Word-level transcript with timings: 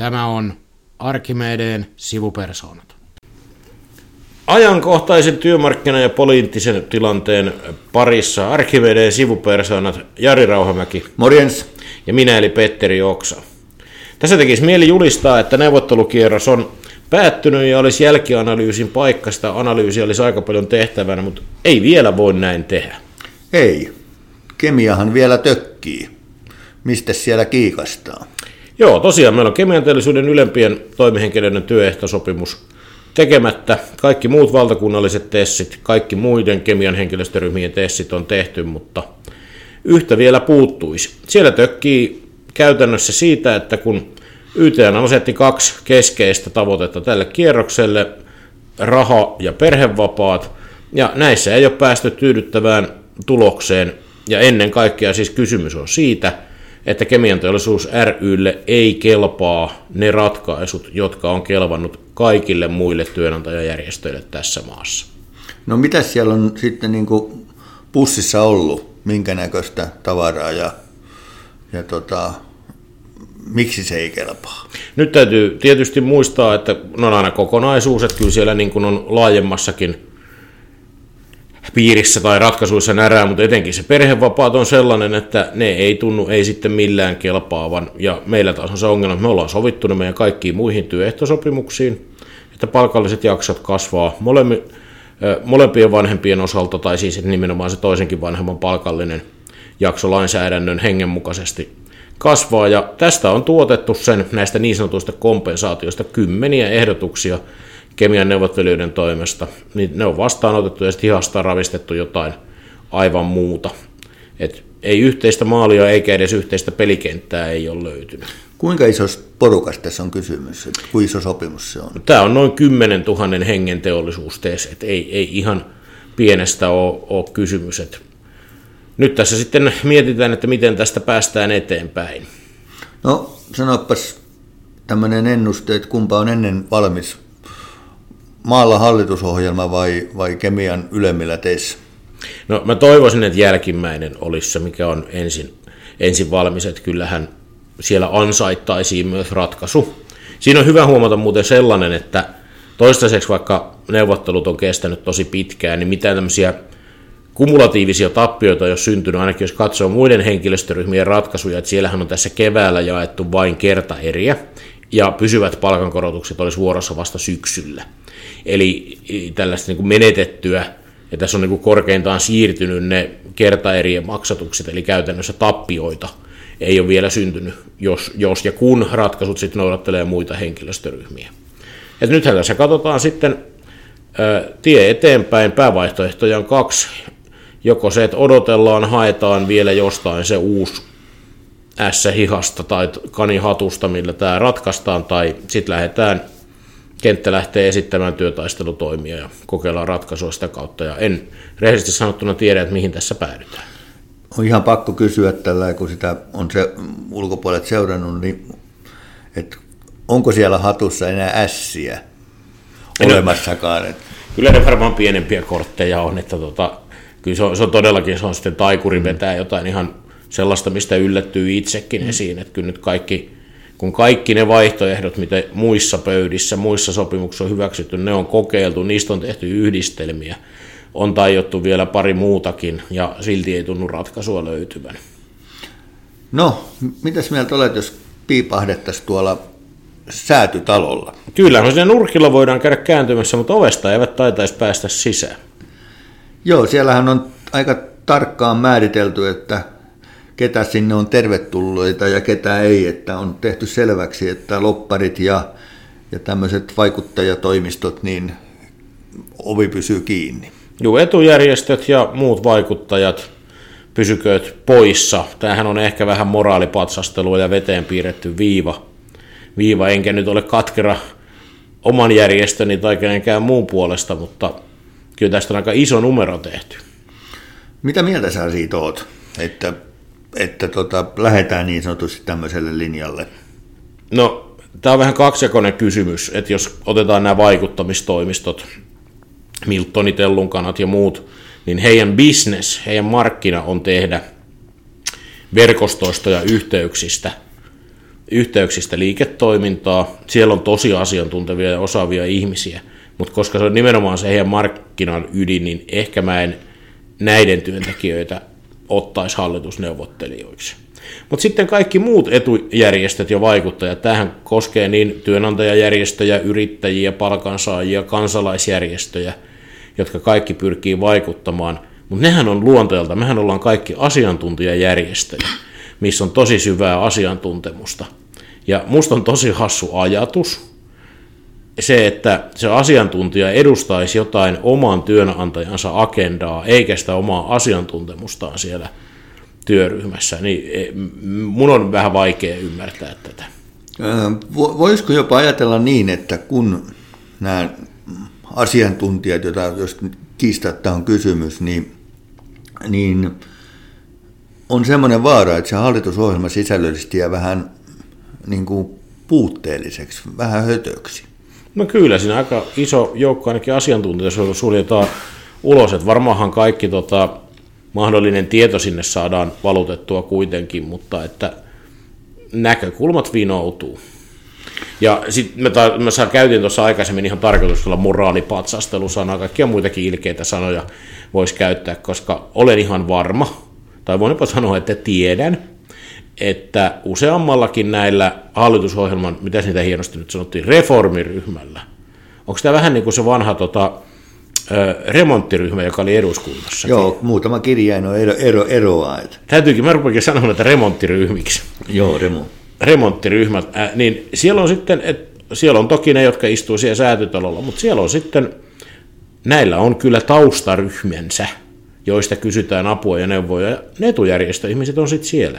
Tämä 0.00 0.26
on 0.26 0.52
Arkimedeen 0.98 1.86
sivupersoonat. 1.96 2.94
Ajankohtaisen 4.46 5.38
työmarkkina- 5.38 6.00
ja 6.00 6.08
poliittisen 6.08 6.84
tilanteen 6.84 7.52
parissa 7.92 8.50
Arkimedeen 8.50 9.12
sivupersoonat 9.12 10.00
Jari 10.18 10.46
Rauhamäki 10.46 11.04
Morjens. 11.16 11.66
ja 12.06 12.14
minä 12.14 12.38
eli 12.38 12.48
Petteri 12.48 13.02
Oksa. 13.02 13.42
Tässä 14.18 14.36
tekisi 14.36 14.62
mieli 14.62 14.88
julistaa, 14.88 15.40
että 15.40 15.56
neuvottelukierros 15.56 16.48
on 16.48 16.72
päättynyt 17.10 17.66
ja 17.66 17.78
olisi 17.78 18.04
jälkianalyysin 18.04 18.88
paikka. 18.88 19.30
Sitä 19.30 19.58
analyysiä 19.58 20.04
olisi 20.04 20.22
aika 20.22 20.42
paljon 20.42 20.66
tehtävänä, 20.66 21.22
mutta 21.22 21.42
ei 21.64 21.82
vielä 21.82 22.16
voi 22.16 22.32
näin 22.32 22.64
tehdä. 22.64 22.96
Ei. 23.52 23.92
Kemiahan 24.58 25.14
vielä 25.14 25.38
tökkii. 25.38 26.08
Mistä 26.84 27.12
siellä 27.12 27.44
kiikastaa? 27.44 28.29
Joo, 28.80 29.00
tosiaan 29.00 29.34
meillä 29.34 29.48
on 29.48 29.54
kemian 29.54 29.84
teollisuuden 29.84 30.28
ylempien 30.28 30.80
toimihenkilöiden 30.96 31.62
työehtosopimus 31.62 32.66
tekemättä. 33.14 33.78
Kaikki 34.00 34.28
muut 34.28 34.52
valtakunnalliset 34.52 35.30
testit, 35.30 35.78
kaikki 35.82 36.16
muiden 36.16 36.60
kemian 36.60 36.94
henkilöstöryhmien 36.94 37.72
testit 37.72 38.12
on 38.12 38.26
tehty, 38.26 38.62
mutta 38.62 39.02
yhtä 39.84 40.18
vielä 40.18 40.40
puuttuisi. 40.40 41.10
Siellä 41.28 41.50
tökkii 41.50 42.22
käytännössä 42.54 43.12
siitä, 43.12 43.56
että 43.56 43.76
kun 43.76 44.14
YTN 44.54 44.96
asetti 44.96 45.32
kaksi 45.32 45.74
keskeistä 45.84 46.50
tavoitetta 46.50 47.00
tälle 47.00 47.24
kierrokselle, 47.24 48.06
raha- 48.78 49.36
ja 49.38 49.52
perhevapaat, 49.52 50.50
ja 50.92 51.12
näissä 51.14 51.54
ei 51.54 51.66
ole 51.66 51.74
päästy 51.74 52.10
tyydyttävään 52.10 52.88
tulokseen, 53.26 53.92
ja 54.28 54.40
ennen 54.40 54.70
kaikkea 54.70 55.14
siis 55.14 55.30
kysymys 55.30 55.74
on 55.74 55.88
siitä, 55.88 56.32
että 56.86 57.04
kemianteollisuus 57.04 57.88
rylle 58.20 58.58
ei 58.66 58.94
kelpaa 58.94 59.86
ne 59.94 60.10
ratkaisut, 60.10 60.90
jotka 60.92 61.30
on 61.30 61.42
kelvannut 61.42 62.00
kaikille 62.14 62.68
muille 62.68 63.04
työnantajajärjestöille 63.04 64.24
tässä 64.30 64.62
maassa. 64.66 65.06
No 65.66 65.76
mitä 65.76 66.02
siellä 66.02 66.34
on 66.34 66.52
sitten 66.56 66.92
niin 66.92 67.06
kuin 67.06 67.46
pussissa 67.92 68.42
ollut, 68.42 68.90
minkä 69.04 69.34
näköistä 69.34 69.88
tavaraa 70.02 70.52
ja, 70.52 70.72
ja 71.72 71.82
tota, 71.82 72.32
miksi 73.46 73.84
se 73.84 73.96
ei 73.96 74.10
kelpaa? 74.10 74.68
Nyt 74.96 75.12
täytyy 75.12 75.58
tietysti 75.60 76.00
muistaa, 76.00 76.54
että 76.54 76.76
on 76.98 77.14
aina 77.14 77.30
kokonaisuus, 77.30 78.02
että 78.02 78.16
kyllä 78.16 78.30
siellä 78.30 78.54
niin 78.54 78.70
kuin 78.70 78.84
on 78.84 79.04
laajemmassakin 79.08 80.09
piirissä 81.74 82.20
tai 82.20 82.38
ratkaisuissa 82.38 82.94
närää, 82.94 83.26
mutta 83.26 83.42
etenkin 83.42 83.74
se 83.74 83.82
perhevapaat 83.82 84.54
on 84.54 84.66
sellainen, 84.66 85.14
että 85.14 85.50
ne 85.54 85.68
ei 85.68 85.94
tunnu 85.94 86.28
ei 86.28 86.44
sitten 86.44 86.72
millään 86.72 87.16
kelpaavan. 87.16 87.90
Ja 87.98 88.22
meillä 88.26 88.52
taas 88.52 88.70
on 88.70 88.78
se 88.78 88.86
ongelma, 88.86 89.14
että 89.14 89.22
me 89.22 89.28
ollaan 89.28 89.48
sovittu 89.48 89.88
ne 89.88 89.94
meidän 89.94 90.14
kaikkiin 90.14 90.56
muihin 90.56 90.84
työehtosopimuksiin, 90.84 92.14
että 92.52 92.66
palkalliset 92.66 93.24
jaksot 93.24 93.58
kasvaa 93.58 94.16
molemmi, 94.20 94.62
molempien 95.44 95.92
vanhempien 95.92 96.40
osalta, 96.40 96.78
tai 96.78 96.98
siis 96.98 97.24
nimenomaan 97.24 97.70
se 97.70 97.76
toisenkin 97.76 98.20
vanhemman 98.20 98.58
palkallinen 98.58 99.22
jakso 99.80 100.10
lainsäädännön 100.10 100.78
hengen 100.78 101.08
mukaisesti 101.08 101.76
kasvaa. 102.18 102.68
Ja 102.68 102.92
tästä 102.98 103.30
on 103.30 103.44
tuotettu 103.44 103.94
sen 103.94 104.26
näistä 104.32 104.58
niin 104.58 104.76
sanotuista 104.76 105.12
kompensaatioista 105.12 106.04
kymmeniä 106.04 106.68
ehdotuksia, 106.68 107.38
kemian 108.00 108.28
neuvottelijoiden 108.28 108.92
toimesta, 108.92 109.46
niin 109.74 109.90
ne 109.94 110.04
on 110.04 110.16
vastaanotettu 110.16 110.84
ja 110.84 110.92
sitten 110.92 111.08
hihasta 111.08 111.42
ravistettu 111.42 111.94
jotain 111.94 112.32
aivan 112.92 113.24
muuta. 113.24 113.70
Et 114.38 114.64
ei 114.82 115.00
yhteistä 115.00 115.44
maalia 115.44 115.90
eikä 115.90 116.14
edes 116.14 116.32
yhteistä 116.32 116.72
pelikenttää 116.72 117.50
ei 117.50 117.68
ole 117.68 117.84
löytynyt. 117.84 118.28
Kuinka 118.58 118.86
iso 118.86 119.04
porukas 119.38 119.78
tässä 119.78 120.02
on 120.02 120.10
kysymys? 120.10 120.68
Kuinka 120.92 121.10
iso 121.10 121.20
sopimus 121.20 121.72
se 121.72 121.80
on? 121.80 121.90
Tämä 122.06 122.22
on 122.22 122.34
noin 122.34 122.52
10 122.52 123.04
000 123.06 123.44
hengen 123.44 123.80
teollisuustees, 123.80 124.66
että 124.66 124.86
ei, 124.86 125.16
ei 125.16 125.38
ihan 125.38 125.64
pienestä 126.16 126.68
ole, 126.68 127.00
ole 127.08 127.24
kysymys. 127.32 127.80
Et 127.80 128.02
nyt 128.96 129.14
tässä 129.14 129.36
sitten 129.36 129.72
mietitään, 129.82 130.32
että 130.32 130.46
miten 130.46 130.76
tästä 130.76 131.00
päästään 131.00 131.50
eteenpäin. 131.50 132.26
No 133.02 133.36
sanopas 133.54 134.20
tämmöinen 134.86 135.26
ennuste, 135.26 135.74
että 135.74 135.88
kumpa 135.88 136.18
on 136.18 136.28
ennen 136.28 136.70
valmis 136.70 137.18
maalla 138.42 138.78
hallitusohjelma 138.78 139.70
vai, 139.70 140.08
vai 140.16 140.36
kemian 140.36 140.88
ylemmillä 140.92 141.36
teissä? 141.36 141.78
No 142.48 142.62
mä 142.64 142.74
toivoisin, 142.74 143.22
että 143.22 143.38
jälkimmäinen 143.38 144.12
olisi 144.20 144.50
se, 144.50 144.58
mikä 144.58 144.86
on 144.86 145.06
ensin, 145.10 145.54
ensin 146.00 146.30
valmis, 146.30 146.66
että 146.66 146.80
kyllähän 146.80 147.28
siellä 147.80 148.08
ansaittaisiin 148.12 149.06
myös 149.06 149.32
ratkaisu. 149.32 150.04
Siinä 150.40 150.60
on 150.60 150.66
hyvä 150.66 150.86
huomata 150.86 151.16
muuten 151.16 151.44
sellainen, 151.44 151.92
että 151.92 152.24
toistaiseksi 152.76 153.28
vaikka 153.28 153.74
neuvottelut 153.90 154.46
on 154.46 154.56
kestänyt 154.56 155.04
tosi 155.04 155.24
pitkään, 155.24 155.78
niin 155.78 155.88
mitään 155.88 156.16
tämmöisiä 156.16 156.54
kumulatiivisia 157.34 158.10
tappioita 158.10 158.64
ole 158.64 158.76
syntynyt, 158.76 159.20
ainakin 159.20 159.44
jos 159.44 159.52
katsoo 159.52 159.88
muiden 159.88 160.20
henkilöstöryhmien 160.20 161.06
ratkaisuja, 161.06 161.58
että 161.58 161.70
siellähän 161.70 162.00
on 162.00 162.08
tässä 162.08 162.30
keväällä 162.30 162.80
jaettu 162.80 163.32
vain 163.32 163.56
kertaeriä, 163.56 164.36
ja 164.92 165.10
pysyvät 165.10 165.60
palkankorotukset 165.60 166.40
olisi 166.40 166.58
vuorossa 166.58 166.96
vasta 166.96 167.18
syksyllä. 167.18 167.84
Eli 168.46 168.98
tällaista 169.34 169.70
niin 169.70 169.76
kuin 169.76 169.88
menetettyä, 169.88 170.64
ja 171.12 171.18
tässä 171.18 171.36
on 171.36 171.40
niin 171.40 171.48
kuin 171.48 171.60
korkeintaan 171.60 172.20
siirtynyt 172.20 172.84
ne 172.84 173.10
kertaerien 173.36 174.06
maksatukset, 174.06 174.68
eli 174.68 174.82
käytännössä 174.82 175.32
tappioita 175.32 176.08
ei 176.60 176.80
ole 176.80 176.88
vielä 176.88 177.10
syntynyt, 177.10 177.54
jos, 177.80 178.12
jos 178.16 178.44
ja 178.44 178.52
kun 178.52 178.88
ratkaisut 178.92 179.38
sitten 179.38 179.60
noudattelee 179.60 180.04
muita 180.04 180.34
henkilöstöryhmiä. 180.34 181.30
Et 182.00 182.10
nythän 182.10 182.36
tässä 182.36 182.54
katsotaan 182.54 183.00
sitten 183.00 183.44
ä, 184.20 184.44
tie 184.62 184.90
eteenpäin, 184.90 185.52
päävaihtoehtoja 185.52 186.38
on 186.38 186.44
kaksi. 186.44 186.88
Joko 187.64 187.90
se, 187.90 188.04
että 188.04 188.16
odotellaan, 188.16 188.84
haetaan 188.84 189.48
vielä 189.48 189.72
jostain 189.72 190.24
se 190.24 190.36
uusi 190.36 190.82
S-hihasta 191.90 192.62
tai 192.64 192.90
kanihatusta, 193.10 193.88
millä 193.88 194.12
tämä 194.12 194.38
ratkaistaan, 194.38 195.04
tai 195.04 195.36
sitten 195.48 195.74
lähdetään, 195.74 196.22
kenttä 197.02 197.32
lähtee 197.32 197.68
esittämään 197.68 198.14
työtaistelutoimia 198.14 199.16
ja 199.16 199.30
kokeillaan 199.46 199.88
ratkaisua 199.88 200.32
sitä 200.32 200.48
kautta, 200.48 200.84
ja 200.84 200.96
en 200.96 201.28
rehellisesti 201.58 201.92
sanottuna 201.92 202.34
tiedä, 202.34 202.62
että 202.62 202.72
mihin 202.72 202.92
tässä 202.92 203.14
päädytään. 203.14 203.64
On 204.38 204.46
ihan 204.46 204.62
pakko 204.62 204.92
kysyä 204.92 205.32
tällä, 205.32 205.74
kun 205.74 205.88
sitä 205.88 206.16
on 206.32 206.50
se 206.50 206.74
ulkopuolet 207.10 207.66
seurannut, 207.66 208.20
niin 208.20 208.54
että 209.36 209.56
onko 210.08 210.32
siellä 210.32 210.58
hatussa 210.58 211.08
enää 211.08 211.30
ässiä 211.34 212.00
olemassakaan? 213.04 213.86
Että... 213.86 214.02
Kyllä 214.36 214.50
ne 214.50 214.66
varmaan 214.66 214.94
pienempiä 214.94 215.42
kortteja 215.42 216.02
on, 216.02 216.18
että 216.18 216.36
tota, 216.36 216.80
kyllä 217.22 217.36
se 217.36 217.42
on, 217.42 217.56
se 217.56 217.62
on 217.62 217.70
todellakin 217.70 218.18
se 218.18 218.26
on 218.26 218.34
sitten 218.34 218.56
taikuri 218.56 219.04
vetää 219.04 219.36
jotain 219.36 219.66
ihan 219.66 219.94
sellaista, 220.30 220.70
mistä 220.70 220.96
yllättyy 220.96 221.52
itsekin 221.52 222.02
esiin, 222.02 222.38
että 222.38 222.52
kyllä 222.52 222.66
nyt 222.66 222.78
kaikki, 222.78 223.30
kun 223.78 223.92
kaikki 223.92 224.34
ne 224.34 224.48
vaihtoehdot, 224.48 225.16
mitä 225.16 225.42
muissa 225.52 225.98
pöydissä, 225.98 226.56
muissa 226.56 226.92
sopimuksissa 226.92 227.44
on 227.44 227.50
hyväksytty, 227.50 227.96
ne 227.96 228.12
on 228.12 228.26
kokeiltu, 228.26 228.82
niistä 228.82 229.12
on 229.12 229.20
tehty 229.20 229.48
yhdistelmiä, 229.48 230.36
on 230.94 231.14
tajottu 231.14 231.62
vielä 231.62 231.86
pari 231.86 232.14
muutakin, 232.14 232.82
ja 232.90 233.16
silti 233.20 233.56
ei 233.56 233.64
tunnu 233.64 233.88
ratkaisua 233.88 234.44
löytyvän. 234.44 234.98
No, 236.32 236.64
mitäs 237.02 237.30
mieltä 237.30 237.54
olet, 237.54 237.76
jos 237.76 238.00
piipahdettaisiin 238.26 239.06
tuolla 239.06 239.42
säätytalolla? 240.10 241.14
Kyllä, 241.34 241.62
no 241.62 241.84
nurkilla 241.84 242.32
voidaan 242.32 242.60
käydä 242.60 242.76
kääntymässä, 242.76 243.36
mutta 243.36 243.54
ovesta 243.54 243.92
eivät 243.92 244.16
taitaisi 244.16 244.54
päästä 244.54 244.88
sisään. 244.88 245.36
Joo, 246.44 246.66
siellähän 246.66 247.08
on 247.08 247.26
aika 247.52 247.82
tarkkaan 248.06 248.56
määritelty, 248.56 249.28
että 249.28 249.64
ketä 250.40 250.64
sinne 250.64 250.94
on 250.94 251.06
tervetulleita 251.06 252.08
ja 252.08 252.20
ketä 252.20 252.62
ei, 252.62 252.86
että 252.86 253.18
on 253.18 253.34
tehty 253.40 253.66
selväksi, 253.66 254.28
että 254.28 254.62
lopparit 254.62 255.18
ja, 255.18 255.48
ja 256.12 256.18
tämmöiset 256.18 256.72
vaikuttajatoimistot, 256.76 258.02
niin 258.02 258.32
ovi 259.38 259.68
pysyy 259.68 260.00
kiinni. 260.00 260.52
Joo, 260.80 260.98
etujärjestöt 260.98 261.88
ja 261.88 262.10
muut 262.14 262.44
vaikuttajat 262.44 263.30
pysykööt 263.94 264.56
poissa. 264.66 265.24
Tämähän 265.38 265.66
on 265.66 265.78
ehkä 265.78 266.06
vähän 266.06 266.26
moraalipatsastelua 266.26 267.38
ja 267.38 267.50
veteen 267.50 267.84
piirretty 267.84 268.36
viiva. 268.36 268.86
viiva. 269.56 269.88
Enkä 269.88 270.12
nyt 270.12 270.28
ole 270.28 270.42
katkera 270.42 270.96
oman 271.82 272.12
järjestöni 272.12 272.76
tai 272.76 272.96
kenenkään 272.96 273.42
muun 273.42 273.66
puolesta, 273.66 274.14
mutta 274.14 274.54
kyllä 275.16 275.32
tästä 275.32 275.54
on 275.54 275.56
aika 275.56 275.72
iso 275.74 276.00
numero 276.00 276.38
tehty. 276.38 276.76
Mitä 277.82 278.02
mieltä 278.02 278.30
sä 278.30 278.50
siitä 278.50 278.76
oot, 278.76 279.06
että 279.38 279.72
että 280.36 280.68
tota, 280.68 281.06
lähdetään 281.16 281.66
niin 281.66 281.82
sanotusti 281.82 282.22
tämmöiselle 282.26 282.78
linjalle? 282.78 283.26
No, 284.10 284.56
tämä 284.80 284.92
on 284.92 284.98
vähän 284.98 285.14
kaksijakoinen 285.14 285.72
kysymys, 285.72 286.30
että 286.34 286.52
jos 286.52 286.78
otetaan 286.86 287.22
nämä 287.22 287.36
vaikuttamistoimistot, 287.36 288.66
Miltonit, 289.66 290.16
Tellunkanat 290.16 290.78
ja 290.78 290.86
muut, 290.86 291.26
niin 291.66 291.78
heidän 291.78 292.16
business, 292.16 292.86
heidän 292.86 293.04
markkina 293.04 293.62
on 293.62 293.80
tehdä 293.80 294.20
verkostoista 295.54 296.30
ja 296.30 296.42
yhteyksistä 296.42 297.30
yhteyksistä 298.30 298.98
liiketoimintaa. 298.98 300.16
Siellä 300.26 300.54
on 300.54 300.60
tosi 300.60 300.92
asiantuntevia 300.92 301.70
ja 301.70 301.80
osaavia 301.80 302.24
ihmisiä, 302.24 302.80
mutta 303.18 303.34
koska 303.34 303.58
se 303.58 303.64
on 303.64 303.74
nimenomaan 303.74 304.18
se 304.18 304.28
heidän 304.28 304.48
markkinan 304.48 305.28
ydin, 305.32 305.64
niin 305.64 305.84
ehkä 305.92 306.22
mä 306.22 306.42
en 306.42 306.56
näiden 307.20 307.62
työntekijöitä 307.62 308.40
ottaisi 308.90 309.36
hallitusneuvottelijoiksi. 309.36 310.76
Mutta 311.30 311.42
sitten 311.42 311.66
kaikki 311.66 311.98
muut 311.98 312.28
etujärjestöt 312.32 313.30
ja 313.30 313.40
vaikuttajat, 313.40 314.02
tähän 314.02 314.36
koskee 314.44 314.88
niin 314.88 315.20
työnantajajärjestöjä, 315.24 316.38
yrittäjiä, 316.38 317.12
palkansaajia, 317.12 318.02
kansalaisjärjestöjä, 318.02 319.32
jotka 319.98 320.20
kaikki 320.20 320.54
pyrkii 320.54 321.00
vaikuttamaan, 321.00 321.80
mutta 322.08 322.22
nehän 322.22 322.48
on 322.48 322.64
luonteelta, 322.64 323.16
mehän 323.16 323.38
ollaan 323.38 323.60
kaikki 323.60 323.94
asiantuntijajärjestöjä, 323.96 325.48
missä 326.00 326.24
on 326.24 326.30
tosi 326.30 326.58
syvää 326.58 327.00
asiantuntemusta. 327.00 328.04
Ja 328.66 328.84
musta 328.86 329.14
on 329.14 329.24
tosi 329.24 329.50
hassu 329.50 329.96
ajatus, 329.96 330.69
se, 331.82 332.06
että 332.06 332.44
se 332.54 332.68
asiantuntija 332.68 333.50
edustaisi 333.50 334.18
jotain 334.18 334.58
oman 334.62 335.02
työnantajansa 335.02 336.00
agendaa, 336.00 336.64
eikä 336.64 336.96
sitä 336.96 337.14
omaa 337.14 337.54
asiantuntemustaan 337.54 338.58
siellä 338.58 338.88
työryhmässä, 339.66 340.38
niin 340.40 340.70
e, 340.72 340.92
mun 341.42 341.70
on 341.70 341.92
vähän 341.92 342.12
vaikea 342.12 342.56
ymmärtää 342.56 343.14
tätä. 343.22 343.44
Voisiko 344.54 345.12
jopa 345.12 345.36
ajatella 345.36 345.78
niin, 345.78 346.08
että 346.08 346.38
kun 346.38 346.86
nämä 347.40 347.70
asiantuntijat, 348.56 349.44
joita 349.44 349.60
jos 349.60 349.96
kiistatta 350.38 350.92
on 350.92 351.04
kysymys, 351.04 351.60
niin, 351.60 351.92
niin 352.88 353.30
on 354.68 354.84
semmoinen 354.84 355.22
vaara, 355.22 355.56
että 355.56 355.70
se 355.70 355.76
hallitusohjelma 355.76 356.48
sisällöllisesti 356.48 357.18
jää 357.18 357.30
vähän 357.30 357.70
niin 358.46 358.66
kuin 358.66 358.88
puutteelliseksi, 359.28 360.22
vähän 360.38 360.64
hötöksi. 360.64 361.29
No 361.74 361.86
kyllä, 361.86 362.18
siinä 362.18 362.36
aika 362.36 362.66
iso 362.76 363.12
joukko 363.14 363.50
ainakin 363.50 363.74
asiantuntijoita 363.74 364.54
suljetaan 364.54 365.06
ulos, 365.62 365.92
että 365.92 366.06
varmaanhan 366.06 366.50
kaikki 366.50 366.88
tota, 366.88 367.28
mahdollinen 367.92 368.46
tieto 368.46 368.78
sinne 368.78 369.02
saadaan 369.02 369.52
valutettua 369.64 370.22
kuitenkin, 370.22 370.84
mutta 370.84 371.24
että 371.24 371.52
näkökulmat 372.52 373.32
vinoutuu. 373.32 374.00
Ja 375.00 375.22
sitten 375.28 375.62
me, 375.62 375.70
ta- 375.70 375.98
me 375.98 376.10
käytiin 376.32 376.60
tuossa 376.60 376.84
aikaisemmin 376.84 377.26
ihan 377.26 377.38
tarkoituksella 377.38 377.96
moraalipatsastelusanaa, 377.96 379.38
kaikkia 379.38 379.66
muitakin 379.66 380.04
ilkeitä 380.04 380.44
sanoja 380.44 380.86
voisi 381.34 381.54
käyttää, 381.54 381.94
koska 381.94 382.48
olen 382.54 382.78
ihan 382.78 383.08
varma, 383.08 383.62
tai 384.04 384.18
voin 384.18 384.30
jopa 384.30 384.46
sanoa, 384.46 384.76
että 384.76 384.94
tiedän, 384.94 385.69
että 386.40 386.94
useammallakin 387.04 387.90
näillä 387.90 388.38
hallitusohjelman, 388.52 389.38
mitä 389.40 389.60
niitä 389.60 389.82
hienosti 389.82 390.18
nyt 390.18 390.30
sanottiin, 390.30 390.64
reformiryhmällä, 390.64 391.80
onko 392.46 392.60
tämä 392.62 392.72
vähän 392.72 392.94
niin 392.94 393.04
kuin 393.04 393.14
se 393.14 393.24
vanha 393.24 393.54
tota, 393.54 393.92
remonttiryhmä, 395.08 395.82
joka 395.82 396.02
oli 396.02 396.16
eduskunnassa. 396.16 396.88
Joo, 396.88 397.18
muutama 397.22 397.60
kirjain 397.60 398.06
on 398.06 398.18
ero, 398.18 398.32
ero, 398.32 398.66
eroa. 398.66 399.18
Että. 399.18 399.36
Täytyykin, 399.46 399.84
mä 399.84 399.92
rupeakin 399.92 400.22
sanomaan, 400.22 400.50
että 400.50 400.62
remonttiryhmiksi. 400.62 401.62
Joo, 401.88 402.18
remo. 402.18 402.46
Remonttiryhmät, 402.80 403.76
äh, 403.76 403.90
niin 403.94 404.28
siellä 404.34 404.62
on 404.62 404.68
sitten, 404.68 405.00
et, 405.04 405.28
siellä 405.52 405.80
on 405.80 405.88
toki 405.88 406.14
ne, 406.14 406.22
jotka 406.22 406.46
istuu 406.46 406.78
siellä 406.78 406.94
säätytalolla, 406.94 407.60
mutta 407.60 407.80
siellä 407.80 408.02
on 408.02 408.10
sitten, 408.10 408.54
näillä 409.44 409.78
on 409.78 409.96
kyllä 409.96 410.20
taustaryhmänsä, 410.20 411.46
joista 412.06 412.36
kysytään 412.36 412.86
apua 412.86 413.18
ja 413.18 413.26
neuvoja, 413.26 413.68
ja 413.68 413.82
ne 413.98 414.08
etujärjestöihmiset 414.08 414.98
on 414.98 415.08
sitten 415.08 415.28
siellä. 415.28 415.58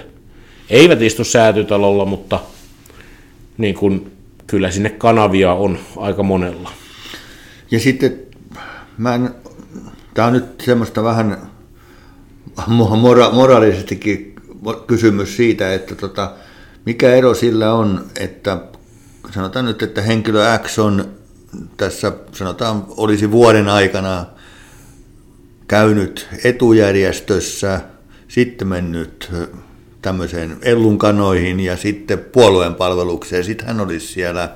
Eivät 0.72 1.02
istu 1.02 1.24
säätytalolla, 1.24 2.06
mutta 2.06 2.40
niin 3.58 3.76
kun, 3.76 4.12
kyllä 4.48 4.72
sinne 4.72 4.90
kanavia 4.90 5.54
on 5.54 5.80
aika 5.98 6.24
monella. 6.24 6.72
Ja 7.72 7.80
sitten 7.80 8.20
mä 8.98 9.16
en, 9.16 9.30
tämä 10.14 10.28
on 10.28 10.34
nyt 10.34 10.62
semmoista 10.62 11.04
vähän 11.04 11.38
mora, 12.68 13.32
moraalisestikin 13.32 14.36
kysymys 14.88 15.38
siitä, 15.38 15.74
että 15.74 15.96
tota, 15.96 16.34
mikä 16.86 17.14
ero 17.14 17.34
sillä 17.34 17.74
on, 17.74 18.06
että 18.20 18.58
sanotaan 19.32 19.66
nyt, 19.66 19.82
että 19.82 20.02
henkilö 20.02 20.58
X 20.58 20.80
on 20.80 21.12
tässä, 21.78 22.12
sanotaan, 22.32 22.86
olisi 22.90 23.32
vuoden 23.32 23.70
aikana 23.70 24.26
käynyt 25.68 26.28
etujärjestössä, 26.44 27.82
sitten 28.28 28.68
mennyt 28.68 29.32
tämmöiseen 30.02 30.58
ellunkanoihin 30.62 31.60
ja 31.60 31.78
sitten 31.78 32.20
puolueen 32.20 32.76
palvelukseen, 32.76 33.44
sitten 33.44 33.68
hän 33.68 33.80
olisi 33.80 34.08
siellä 34.08 34.50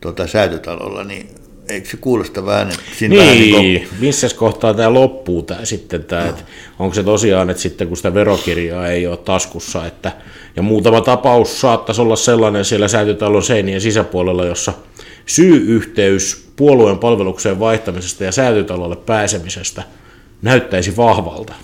tota, 0.00 0.26
säätötalolla, 0.26 1.04
niin 1.04 1.28
eikö 1.68 1.88
se 1.88 1.96
kuulosta 1.96 2.46
vähän, 2.46 2.68
että 2.68 2.82
siinä 2.96 3.14
niin, 3.14 3.22
vähän 3.22 3.38
niin 3.38 3.88
kuin... 3.88 3.98
missä 4.00 4.28
kohtaa 4.36 4.74
tämä 4.74 4.94
loppuu 4.94 5.42
tämä 5.42 5.64
sitten, 5.64 6.04
tämä, 6.04 6.22
no. 6.22 6.28
että 6.28 6.42
onko 6.78 6.94
se 6.94 7.02
tosiaan, 7.02 7.50
että 7.50 7.62
sitten 7.62 7.88
kun 7.88 7.96
sitä 7.96 8.14
verokirjaa 8.14 8.88
ei 8.88 9.06
ole 9.06 9.16
taskussa, 9.16 9.86
että, 9.86 10.12
ja 10.56 10.62
muutama 10.62 11.00
tapaus 11.00 11.60
saattaisi 11.60 12.00
olla 12.00 12.16
sellainen 12.16 12.64
siellä 12.64 12.88
säätytalon 12.88 13.42
seinien 13.42 13.80
sisäpuolella, 13.80 14.44
jossa 14.44 14.72
syy-yhteys 15.26 16.48
puolueen 16.56 16.98
palvelukseen 16.98 17.60
vaihtamisesta 17.60 18.24
ja 18.24 18.32
säätytalolle 18.32 18.96
pääsemisestä 18.96 19.82
näyttäisi 20.42 20.96
vahvalta. 20.96 21.54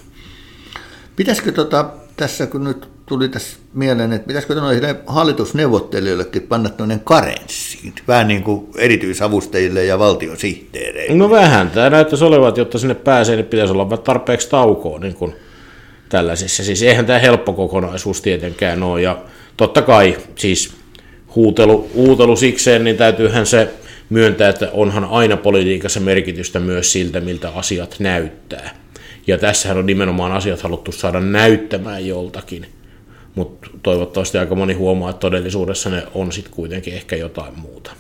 Pitäisikö 1.16 1.52
tota, 1.52 1.90
tässä, 2.16 2.46
kun 2.46 2.64
nyt 2.64 2.88
tuli 3.10 3.28
tässä 3.28 3.58
mieleen, 3.74 4.12
että 4.12 4.26
pitäisikö 4.26 4.54
noille 4.54 4.96
hallitusneuvottelijoillekin 5.06 6.42
panna 6.42 6.68
tuonne 6.68 7.00
karenssiin, 7.04 7.92
vähän 8.08 8.28
niin 8.28 8.42
kuin 8.42 8.66
erityisavustajille 8.76 9.84
ja 9.84 9.98
valtiosihteereille. 9.98 11.16
No 11.16 11.30
vähän, 11.30 11.70
tämä 11.70 11.90
näyttäisi 11.90 12.24
olevan, 12.24 12.48
että 12.48 12.60
jotta 12.60 12.78
sinne 12.78 12.94
pääsee, 12.94 13.36
niin 13.36 13.46
pitäisi 13.46 13.72
olla 13.72 13.96
tarpeeksi 13.96 14.50
taukoa 14.50 14.98
niin 14.98 15.14
kuin 15.14 15.34
tällaisessa. 16.08 16.64
Siis 16.64 16.82
eihän 16.82 17.06
tämä 17.06 17.18
helppo 17.18 17.52
kokonaisuus 17.52 18.22
tietenkään 18.22 18.82
ole, 18.82 19.02
ja 19.02 19.18
totta 19.56 19.82
kai 19.82 20.16
siis 20.34 20.72
huutelu, 21.34 21.90
huutelu 21.94 22.36
sikseen, 22.36 22.84
niin 22.84 22.96
täytyyhän 22.96 23.46
se 23.46 23.68
myöntää, 24.10 24.48
että 24.48 24.68
onhan 24.72 25.04
aina 25.04 25.36
politiikassa 25.36 26.00
merkitystä 26.00 26.60
myös 26.60 26.92
siltä, 26.92 27.20
miltä 27.20 27.48
asiat 27.48 27.96
näyttää. 27.98 28.70
Ja 29.26 29.38
tässähän 29.38 29.78
on 29.78 29.86
nimenomaan 29.86 30.32
asiat 30.32 30.60
haluttu 30.60 30.92
saada 30.92 31.20
näyttämään 31.20 32.06
joltakin 32.06 32.66
mutta 33.34 33.70
toivottavasti 33.82 34.38
aika 34.38 34.54
moni 34.54 34.74
huomaa, 34.74 35.10
että 35.10 35.20
todellisuudessa 35.20 35.90
ne 35.90 36.06
on 36.14 36.32
sitten 36.32 36.52
kuitenkin 36.52 36.94
ehkä 36.94 37.16
jotain 37.16 37.58
muuta. 37.58 37.90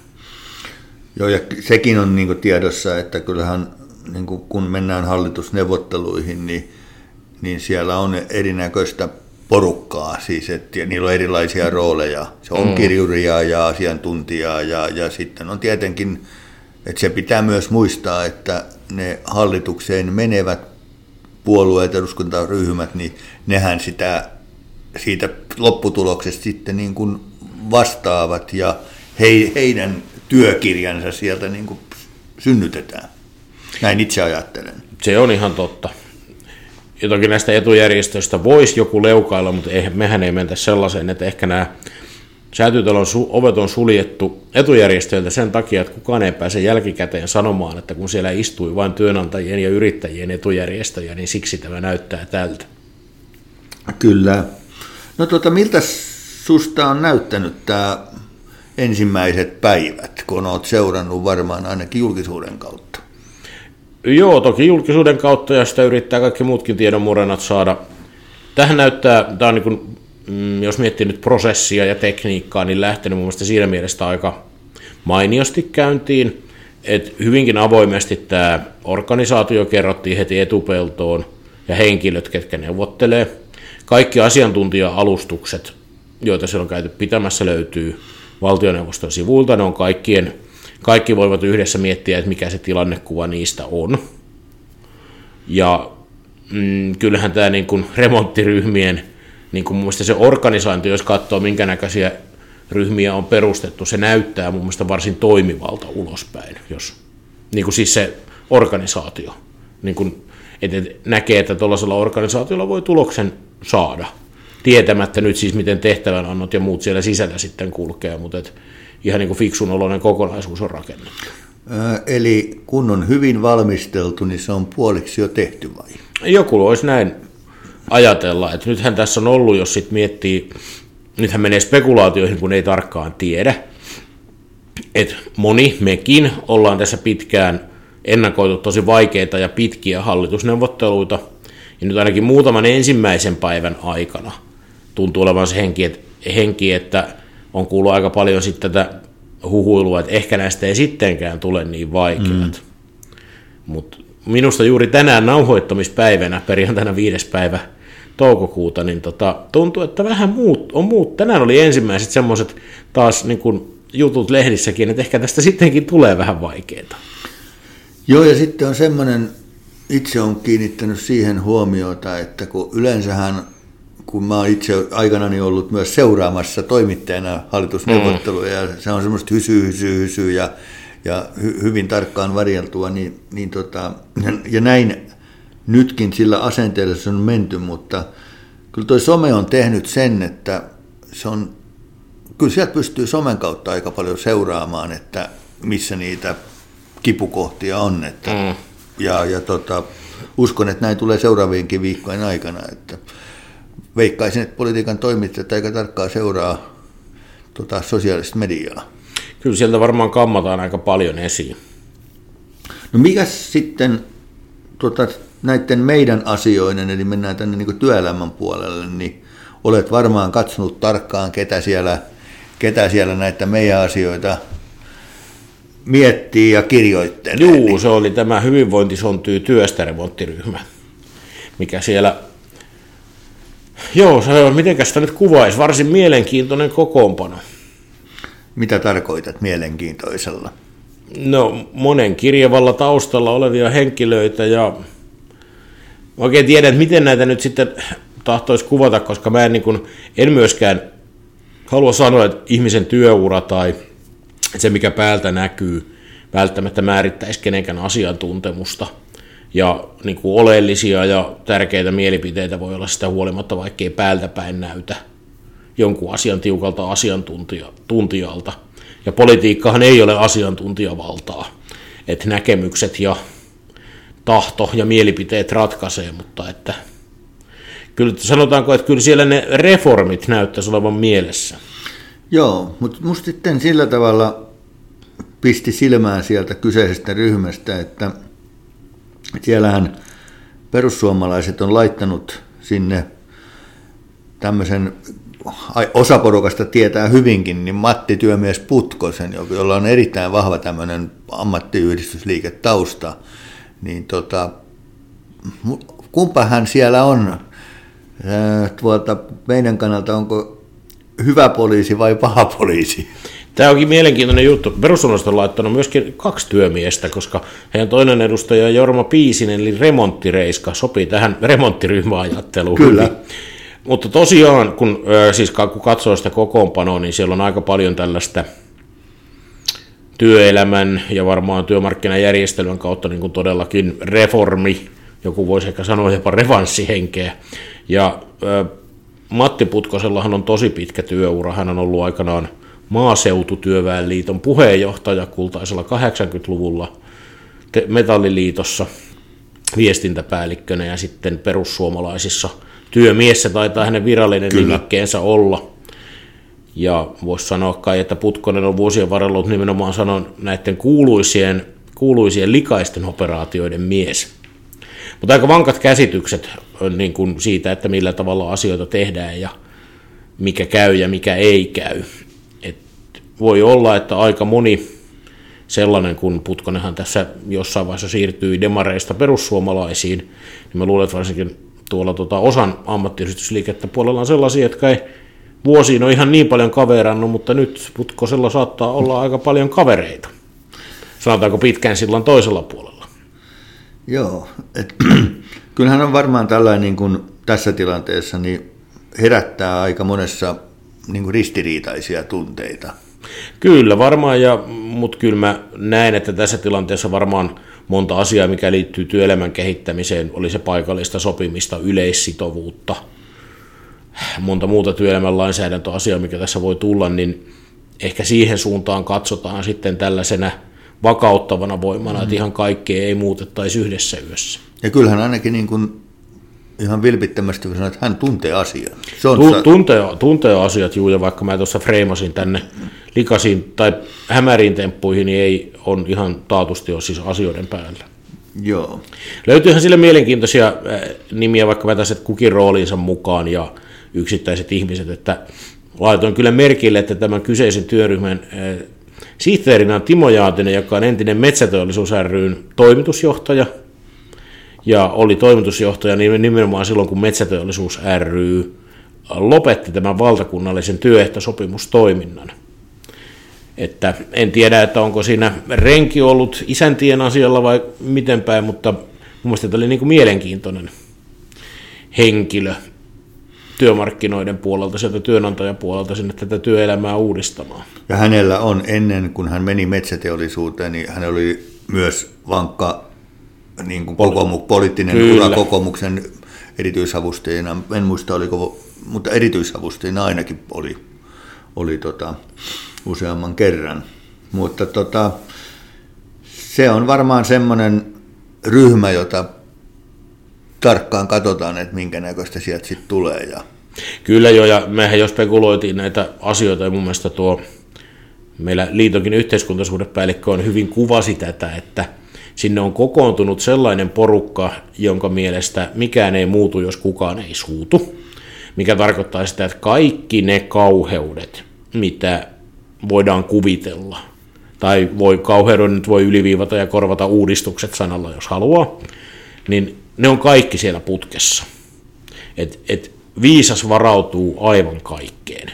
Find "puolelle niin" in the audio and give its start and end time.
218.30-219.24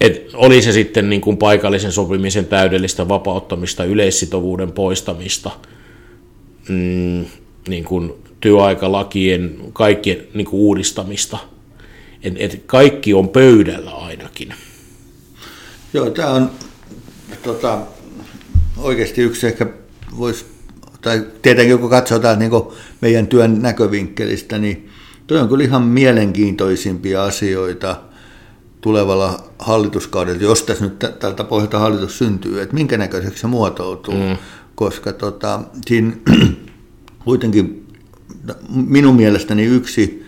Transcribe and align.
Et 0.00 0.26
oli 0.34 0.62
se 0.62 0.72
sitten 0.72 1.10
niin 1.10 1.20
kuin 1.20 1.36
paikallisen 1.36 1.92
sopimisen 1.92 2.46
täydellistä 2.46 3.08
vapauttamista, 3.08 3.84
yleissitovuuden 3.84 4.72
poistamista, 4.72 5.50
mm, 6.68 7.24
niin 7.68 7.84
kuin 7.84 8.12
työaikalakien 8.40 9.56
kaikkien 9.72 10.26
niin 10.34 10.46
kuin 10.46 10.60
uudistamista. 10.60 11.38
Et, 12.22 12.34
et 12.36 12.62
kaikki 12.66 13.14
on 13.14 13.28
pöydällä 13.28 13.90
ainakin. 13.90 14.54
Joo, 15.94 16.10
tämä 16.10 16.30
on 16.30 16.50
tota, 17.42 17.78
oikeasti 18.76 19.22
yksi 19.22 19.46
ehkä 19.46 19.66
voisi, 20.18 20.44
tai 21.00 21.26
tietenkin 21.42 21.78
kun 21.78 21.90
katsotaan 21.90 22.38
niin 22.38 22.50
meidän 23.00 23.26
työn 23.26 23.62
näkövinkkelistä, 23.62 24.58
niin 24.58 24.88
tuo 25.26 25.40
on 25.40 25.48
kyllä 25.48 25.64
ihan 25.64 25.82
mielenkiintoisimpia 25.82 27.24
asioita 27.24 27.96
tulevalla 28.80 29.44
hallituskaudella, 29.58 30.42
jos 30.42 30.62
tässä 30.62 30.84
nyt 30.84 30.98
tältä 30.98 31.44
pohjalta 31.44 31.78
hallitus 31.78 32.18
syntyy, 32.18 32.60
että 32.62 32.74
minkä 32.74 32.98
näköiseksi 32.98 33.40
se 33.40 33.46
muotoutuu, 33.46 34.14
mm. 34.14 34.36
koska 34.74 35.12
tota, 35.12 35.60
siinä 35.86 36.12
kuitenkin 37.24 37.86
minun 38.68 39.16
mielestäni 39.16 39.64
yksi, 39.64 40.26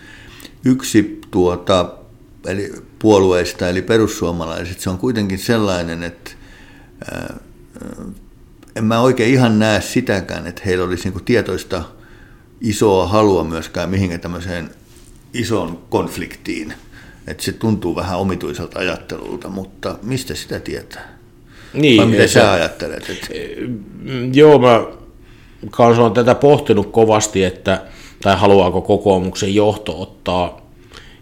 yksi 0.65 1.21
tuota, 1.31 1.93
eli 2.45 2.73
puolueista, 2.99 3.69
eli 3.69 3.81
perussuomalaiset, 3.81 4.79
se 4.79 4.89
on 4.89 4.97
kuitenkin 4.97 5.39
sellainen, 5.39 6.03
että 6.03 6.31
en 8.75 8.83
mä 8.83 9.01
oikein 9.01 9.33
ihan 9.33 9.59
näe 9.59 9.81
sitäkään, 9.81 10.47
että 10.47 10.61
heillä 10.65 10.85
olisi 10.85 11.03
niinku 11.03 11.19
tietoista 11.19 11.83
isoa 12.61 13.07
halua 13.07 13.43
myöskään 13.43 13.89
mihinkä 13.89 14.17
tämmöiseen 14.17 14.69
isoon 15.33 15.79
konfliktiin. 15.89 16.73
Että 17.27 17.43
se 17.43 17.51
tuntuu 17.51 17.95
vähän 17.95 18.19
omituiselta 18.19 18.79
ajattelulta, 18.79 19.49
mutta 19.49 19.95
mistä 20.03 20.35
sitä 20.35 20.59
tietää? 20.59 21.17
Niin, 21.73 21.97
Vai 21.97 22.05
mitä 22.05 22.27
sä 22.27 22.51
ajattelet? 22.51 23.09
Että... 23.09 23.27
Joo, 24.33 24.59
mä 24.59 24.83
kanssa 25.71 26.01
olen 26.01 26.13
tätä 26.13 26.35
pohtinut 26.35 26.91
kovasti, 26.91 27.43
että 27.43 27.81
tai 28.21 28.37
haluaako 28.37 28.81
kokoomuksen 28.81 29.55
johto 29.55 30.01
ottaa 30.01 30.61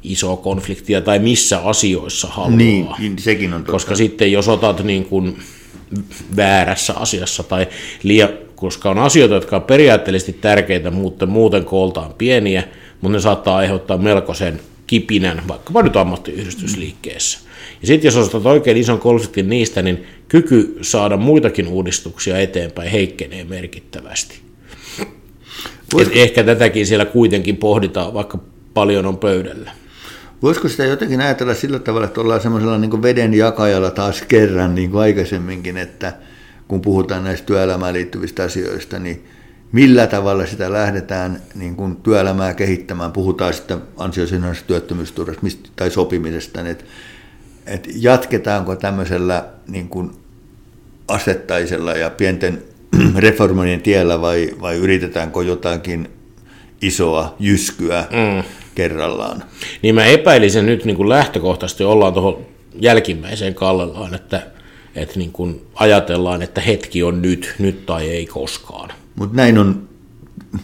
isoa 0.03 0.37
konfliktia 0.37 1.01
tai 1.01 1.19
missä 1.19 1.59
asioissa 1.59 2.27
haluaa. 2.27 2.57
Niin, 2.57 2.87
niin 2.99 3.19
sekin 3.19 3.53
on 3.53 3.59
totta. 3.59 3.71
Koska 3.71 3.95
sitten 3.95 4.31
jos 4.31 4.47
otat 4.47 4.83
niin 4.83 5.05
kuin 5.05 5.37
väärässä 6.36 6.93
asiassa 6.93 7.43
tai 7.43 7.67
liian, 8.03 8.29
koska 8.55 8.89
on 8.89 8.97
asioita, 8.97 9.36
jotka 9.36 9.55
on 9.55 9.62
periaatteellisesti 9.62 10.34
tärkeitä, 10.34 10.91
mutta 10.91 11.25
muuten 11.25 11.65
kooltaan 11.65 12.13
pieniä, 12.17 12.63
mutta 13.01 13.17
ne 13.17 13.21
saattaa 13.21 13.57
aiheuttaa 13.57 13.97
melkoisen 13.97 14.60
kipinän, 14.88 15.41
vaikkapa 15.47 15.84
nyt 15.84 15.95
ammattiyhdistysliikkeessä. 15.95 17.39
Ja 17.81 17.88
sitten 17.88 18.07
jos 18.07 18.15
ostat 18.15 18.45
oikein 18.45 18.77
ison 18.77 18.99
konfliktin 18.99 19.49
niistä, 19.49 19.81
niin 19.81 20.03
kyky 20.27 20.77
saada 20.81 21.17
muitakin 21.17 21.67
uudistuksia 21.67 22.39
eteenpäin 22.39 22.91
heikkenee 22.91 23.43
merkittävästi. 23.43 24.39
Et 26.01 26.10
ehkä 26.13 26.43
tätäkin 26.43 26.88
siellä 26.88 27.05
kuitenkin 27.05 27.57
pohditaan, 27.57 28.13
vaikka 28.13 28.39
paljon 28.73 29.05
on 29.05 29.17
pöydällä. 29.17 29.71
Voisiko 30.41 30.67
sitä 30.67 30.86
jotenkin 30.86 31.21
ajatella 31.21 31.54
sillä 31.54 31.80
tavalla, 31.80 32.08
että 32.08 32.21
ollaan 32.21 32.41
semmoisella 32.41 32.77
niin 32.77 33.01
veden 33.01 33.34
jakajalla 33.34 33.91
taas 33.91 34.21
kerran, 34.21 34.75
niin 34.75 34.91
kuin 34.91 35.01
aikaisemminkin, 35.01 35.77
että 35.77 36.13
kun 36.67 36.82
puhutaan 36.82 37.23
näistä 37.23 37.45
työelämään 37.45 37.93
liittyvistä 37.93 38.43
asioista, 38.43 38.99
niin 38.99 39.25
millä 39.71 40.08
tavalla 40.08 40.45
sitä 40.45 40.71
lähdetään 40.73 41.41
niin 41.56 41.75
kuin 41.75 41.95
työelämää 41.95 42.54
kehittämään, 42.54 43.12
puhutaan 43.12 43.54
sitten 43.54 43.82
ansiosidonnaisesta 43.97 44.67
työttömyysturvasta 44.67 45.69
tai 45.75 45.91
sopimisesta, 45.91 46.63
niin 46.63 46.71
että, 46.71 46.86
että 47.65 47.89
jatketaanko 47.95 48.75
tämmöisellä 48.75 49.45
niin 49.67 49.89
kuin 49.89 50.12
asettaisella 51.08 51.93
ja 51.93 52.10
pienten 52.10 52.63
reformoinnin 53.15 53.82
tiellä 53.82 54.21
vai, 54.21 54.49
vai 54.62 54.77
yritetäänkö 54.77 55.43
jotakin 55.43 56.10
isoa 56.82 57.36
jyskyä 57.39 58.06
mm. 58.12 58.61
Kerrallaan. 58.75 59.43
Niin 59.81 59.95
mä 59.95 60.05
epäilisin 60.05 60.65
nyt 60.65 60.86
niin 60.86 60.97
kuin 60.97 61.10
lähtökohtaisesti 61.10 61.84
ollaan 61.84 62.13
tuohon 62.13 62.45
jälkimmäiseen 62.79 63.55
kallellaan, 63.55 64.13
että, 64.15 64.41
että 64.95 65.19
niin 65.19 65.31
kuin 65.31 65.62
ajatellaan, 65.75 66.41
että 66.41 66.62
hetki 66.62 67.03
on 67.03 67.21
nyt, 67.21 67.55
nyt 67.60 67.86
tai 67.86 68.10
ei 68.10 68.25
koskaan. 68.25 68.89
Mutta 69.15 69.36
näin 69.36 69.57
on, 69.57 69.88